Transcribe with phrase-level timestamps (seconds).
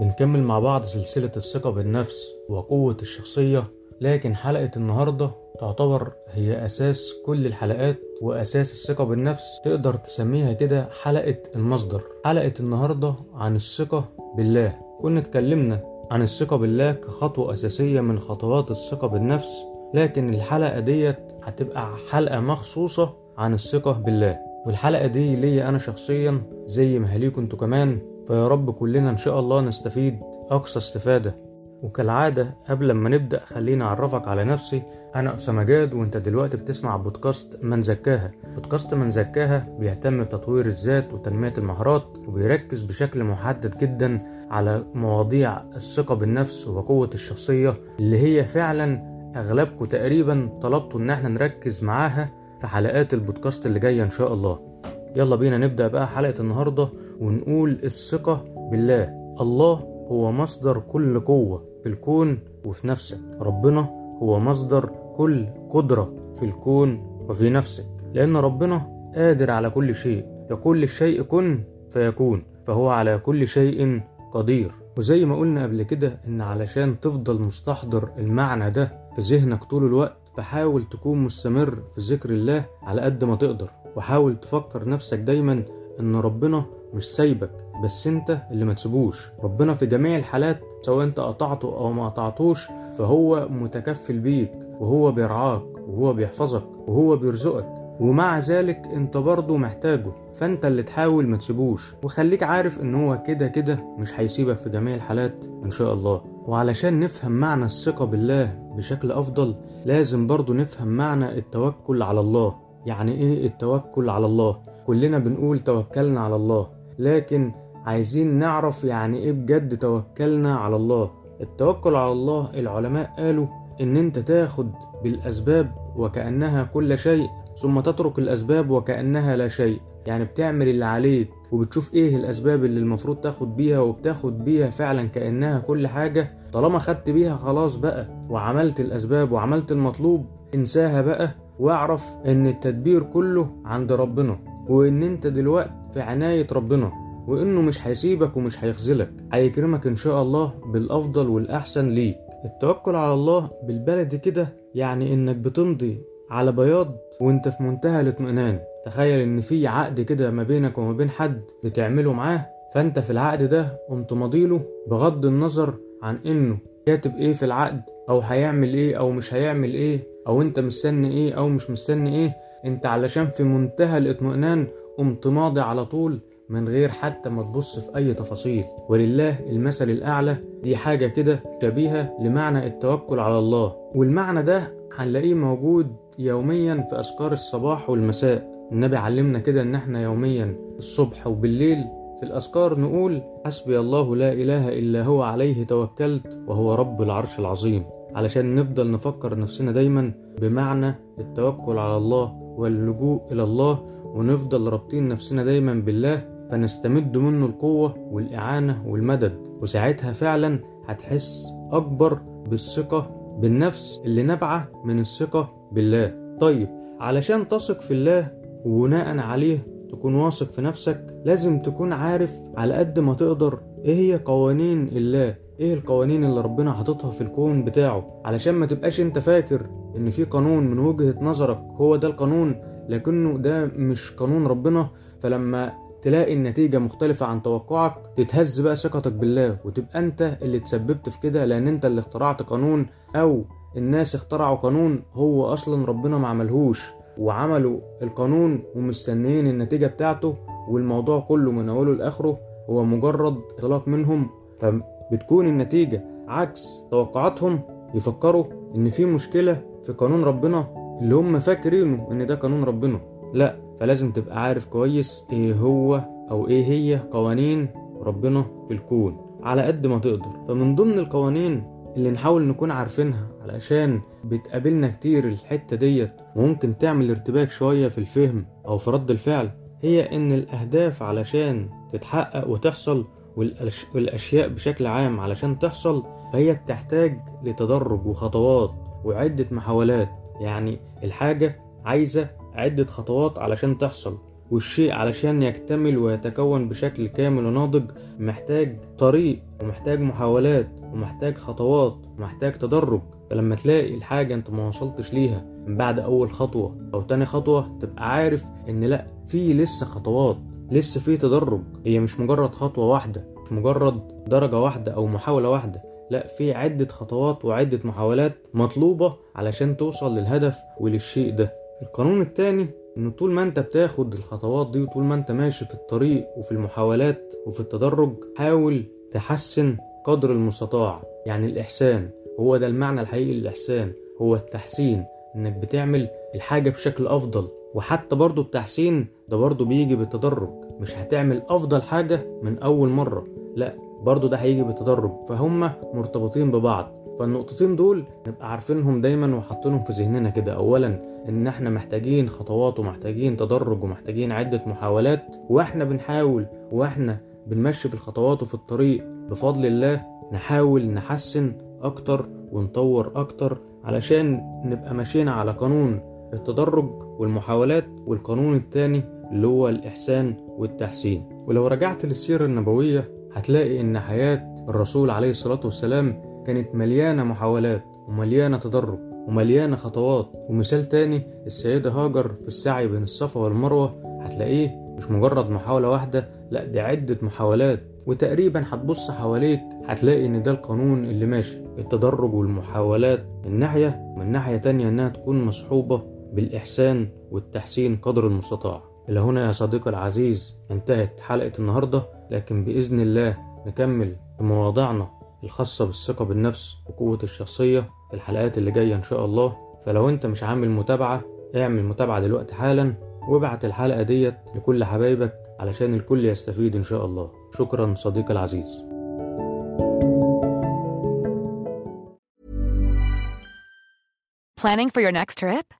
[0.00, 3.64] بنكمل مع بعض سلسلة الثقة بالنفس وقوة الشخصية
[4.00, 9.60] لكن حلقة النهاردة تعتبر هي أساس كل الحلقات وأساس الثقة بالنفس.
[9.64, 12.02] تقدر تسميها كده حلقة المصدر.
[12.24, 14.04] حلقة النهاردة عن الثقة
[14.36, 14.74] بالله.
[15.02, 19.64] كنا اتكلمنا عن الثقة بالله كخطوة أساسية من خطوات الثقة بالنفس
[19.94, 24.38] لكن الحلقة ديت هتبقى حلقة مخصوصة عن الثقة بالله.
[24.66, 27.98] والحلقة دي ليا أنا شخصيا زي ما هليكوا أنتوا كمان
[28.30, 30.18] فيا رب كلنا إن شاء الله نستفيد
[30.50, 31.36] أقصى استفادة.
[31.82, 34.82] وكالعادة قبل ما نبدأ خليني أعرفك على نفسي.
[35.16, 38.30] أنا أسامة جاد وأنت دلوقتي بتسمع بودكاست من زكاها.
[38.54, 46.14] بودكاست من زكاها بيهتم بتطوير الذات وتنمية المهارات وبيركز بشكل محدد جدا على مواضيع الثقة
[46.14, 49.02] بالنفس وقوة الشخصية اللي هي فعلا
[49.36, 52.30] أغلبكم تقريبا طلبتوا إن إحنا نركز معاها
[52.60, 54.58] في حلقات البودكاست اللي جاية إن شاء الله.
[55.16, 56.88] يلا بينا نبدأ بقى حلقة النهاردة.
[57.20, 59.34] ونقول الثقة بالله.
[59.40, 59.74] الله
[60.10, 63.18] هو مصدر كل قوة في الكون وفي نفسك.
[63.40, 63.80] ربنا
[64.22, 66.98] هو مصدر كل قدرة في الكون
[67.28, 67.86] وفي نفسك.
[68.14, 70.26] لأن ربنا قادر على كل شيء.
[70.50, 74.00] يقول للشيء كن فيكون فهو على كل شيء
[74.32, 74.72] قدير.
[74.98, 80.16] وزي ما قلنا قبل كده إن علشان تفضل مستحضر المعنى ده في ذهنك طول الوقت
[80.36, 83.70] فحاول تكون مستمر في ذكر الله على قد ما تقدر.
[83.96, 85.62] وحاول تفكر نفسك دايما
[86.00, 86.64] إن ربنا
[86.94, 87.50] مش سايبك
[87.84, 89.32] بس انت اللي ما تسيبوش.
[89.44, 95.62] ربنا في جميع الحالات سواء انت قطعته أو ما قطعتوش فهو متكفل بيك وهو بيرعاك
[95.88, 97.66] وهو بيحفظك وهو بيرزقك.
[98.00, 101.94] ومع ذلك انت برضه محتاجه فانت اللي تحاول ما تسيبوش.
[102.02, 105.34] وخليك عارف ان هو كده كده مش هيسيبك في جميع الحالات
[105.64, 106.20] إن شاء الله.
[106.46, 109.54] وعلشان نفهم معنى الثقة بالله بشكل أفضل
[109.86, 112.54] لازم برضه نفهم معنى التوكل على الله.
[112.86, 116.79] يعني إيه التوكل على الله؟ كلنا بنقول توكلنا على الله.
[117.00, 117.52] لكن
[117.86, 121.10] عايزين نعرف يعني إيه بجد توكلنا على الله.
[121.40, 123.46] التوكل على الله العلماء قالوا
[123.80, 124.70] إن أنت تاخد
[125.04, 127.26] بالأسباب وكأنها كل شيء
[127.62, 129.80] ثم تترك الأسباب وكأنها لا شيء.
[130.06, 135.58] يعني بتعمل اللي عليك وبتشوف إيه الأسباب اللي المفروض تاخد بيها وبتاخد بيها فعلا كأنها
[135.58, 136.30] كل حاجة.
[136.52, 143.50] طالما خدت بيها خلاص بقى وعملت الأسباب وعملت المطلوب انساها بقى واعرف إن التدبير كله
[143.64, 144.38] عند ربنا.
[144.68, 146.92] وإن أنت دلوقتي في عناية ربنا
[147.26, 149.10] وإنه مش هيسيبك ومش هيخذلك.
[149.32, 152.16] هيكرمك إن شاء الله بالأفضل والأحسن ليك.
[152.44, 158.58] التوكل على الله بالبلد كده يعني إنك بتمضي على بياض وإنت في منتهى الاطمئنان.
[158.86, 163.42] تخيل إن في عقد كده ما بينك وما بين حد بتعمله معاه فأنت في العقد
[163.42, 169.10] ده قمت ماضيله بغض النظر عن إنه كاتب إيه في العقد أو هيعمل إيه أو
[169.10, 172.32] مش هيعمل إيه أو إنت مستني إيه أو مش مستني إيه.
[172.64, 174.66] إنت علشان في منتهى الاطمئنان
[175.00, 176.18] قمت ماضي على طول
[176.48, 178.64] من غير حتى ما تبص في أي تفاصيل.
[178.88, 183.72] ولله المثل الأعلى دي حاجة كده شبيهة لمعنى التوكل على الله.
[183.94, 185.86] والمعنى ده هنلاقيه موجود
[186.18, 188.68] يوميا في أذكار الصباح والمساء.
[188.72, 191.84] النبي علمنا كده إن إحنا يوميا الصبح وبالليل
[192.20, 197.84] في الأذكار نقول حسبي الله لا إله إلا هو عليه توكلت وهو رب العرش العظيم.
[198.14, 203.78] علشان نفضل نفكر نفسنا دايما بمعنى التوكل على الله واللجوء إلى الله
[204.14, 209.32] ونفضل رابطين نفسنا دايما بالله فنستمد منه القوة والإعانة والمدد.
[209.62, 212.14] وساعتها فعلا هتحس أكبر
[212.50, 213.10] بالثقة
[213.40, 216.36] بالنفس اللي نابعة من الثقة بالله.
[216.40, 216.68] طيب
[217.00, 218.32] علشان تثق في الله
[218.64, 224.16] وبناء عليه تكون واثق في نفسك لازم تكون عارف على قد ما تقدر إيه هي
[224.16, 225.34] قوانين الله.
[225.60, 229.66] إيه القوانين اللي ربنا حاططها في الكون بتاعه؟ علشان ما تبقاش أنت فاكر
[229.96, 232.56] إن في قانون من وجهة نظرك هو ده القانون
[232.88, 235.72] لكنه ده مش قانون ربنا فلما
[236.02, 241.44] تلاقي النتيجة مختلفة عن توقعك تتهز بقى ثقتك بالله وتبقى أنت اللي تسببت في كده
[241.44, 242.86] لأن أنت اللي اخترعت قانون
[243.16, 243.44] أو
[243.76, 250.34] الناس اخترعوا قانون هو أصلا ربنا ما عملهوش وعملوا القانون ومستنيين النتيجة بتاعته
[250.68, 252.38] والموضوع كله من أوله لآخره
[252.70, 254.30] هو مجرد انطلاق منهم.
[255.10, 257.60] فبتكون النتيجة عكس توقعاتهم.
[257.94, 258.44] يفكروا
[258.76, 260.66] إن في مشكلة في قانون ربنا
[261.02, 263.00] اللي هم فاكرينه إن ده قانون ربنا.
[263.34, 267.68] لأ فلازم تبقى عارف كويس إيه هو أو إيه هي قوانين
[268.02, 270.30] ربنا في الكون على قد ما تقدر.
[270.48, 271.64] فمن ضمن القوانين
[271.96, 278.46] اللي نحاول نكون عارفينها علشان بتقابلنا كتير الحتة ديت وممكن تعمل ارتباك شوية في الفهم
[278.66, 279.50] أو في رد الفعل
[279.82, 283.04] هي إن الأهداف علشان تتحقق وتحصل
[283.36, 283.86] والأش...
[283.94, 288.70] والأشياء بشكل عام علشان تحصل فهي بتحتاج لتدرج وخطوات
[289.04, 290.08] وعدة محاولات.
[290.40, 294.18] يعني الحاجة عايزة عدة خطوات علشان تحصل
[294.50, 297.84] والشيء علشان يكتمل ويتكون بشكل كامل وناضج
[298.18, 303.00] محتاج طريق ومحتاج محاولات ومحتاج خطوات ومحتاج تدرج.
[303.30, 308.10] فلما تلاقي الحاجة انت ما وصلتش ليها من بعد أول خطوة أو تاني خطوة تبقى
[308.12, 310.36] عارف إن لأ في لسه خطوات.
[310.70, 311.60] لسه في تدرج.
[311.86, 316.88] هي مش مجرد خطوة واحدة مش مجرد درجة واحدة أو محاولة واحدة لا في عدة
[316.88, 321.52] خطوات وعدة محاولات مطلوبة علشان توصل للهدف وللشيء ده.
[321.82, 326.26] القانون التاني ان طول ما أنت بتاخد الخطوات دي وطول ما أنت ماشي في الطريق
[326.36, 331.00] وفي المحاولات وفي التدرج حاول تحسن قدر المستطاع.
[331.26, 335.04] يعني الإحسان هو ده المعنى الحقيقي للإحسان هو التحسين
[335.36, 337.48] إنك بتعمل الحاجة بشكل أفضل.
[337.74, 340.48] وحتى برضو التحسين ده برضو بيجي بالتدرج.
[340.80, 343.26] مش هتعمل أفضل حاجة من أول مرة.
[343.56, 345.10] لا برضو ده هيجي بالتدرج.
[345.28, 346.92] فهم مرتبطين ببعض.
[347.18, 350.52] فالنقطتين دول نبقى عارفينهم دايما وحاطينهم في ذهننا كده.
[350.52, 355.36] اولا إن إحنا محتاجين خطوات ومحتاجين تدرج ومحتاجين عدة محاولات.
[355.48, 359.04] وإحنا بنحاول وإحنا بنمشي في الخطوات وفي الطريق.
[359.04, 360.02] بفضل الله
[360.32, 361.52] نحاول نحسن
[361.82, 366.09] أكتر ونطور أكتر علشان نبقى ماشيين على قانون.
[366.32, 371.24] التدرج والمحاولات والقانون التاني اللي هو الإحسان والتحسين.
[371.46, 378.56] ولو رجعت للسيرة النبوية هتلاقي إن حياة الرسول عليه الصلاة والسلام كانت مليانة محاولات ومليانة
[378.58, 378.98] تدرج
[379.28, 380.26] ومليانة خطوات.
[380.48, 383.94] ومثال تاني السيدة هاجر في السعي بين الصفا والمروة.
[384.20, 387.80] هتلاقيه مش مجرد محاولة واحدة لأ دي عدة محاولات.
[388.06, 391.56] وتقريبا هتبص حواليك هتلاقي إن ده القانون اللي ماشي.
[391.78, 398.82] التدرج والمحاولات من ناحية من ناحية تانية إنها تكون مصحوبة بالإحسان والتحسين قدر المستطاع.
[399.08, 405.10] إلى هنا يا صديقي العزيز انتهت حلقة النهاردة لكن بإذن الله نكمل في مواضيعنا
[405.44, 409.56] الخاصة بالثقة بالنفس وقوة الشخصية في الحلقات اللي جاية إن شاء الله.
[409.86, 411.22] فلو أنت مش عامل متابعة
[411.56, 412.94] اعمل متابعة دلوقتي حالا
[413.28, 417.30] وابعت الحلقة ديت لكل حبايبك علشان الكل يستفيد إن شاء الله.
[417.58, 418.84] شكرا صديقي العزيز.
[424.60, 425.79] Planning for your next trip?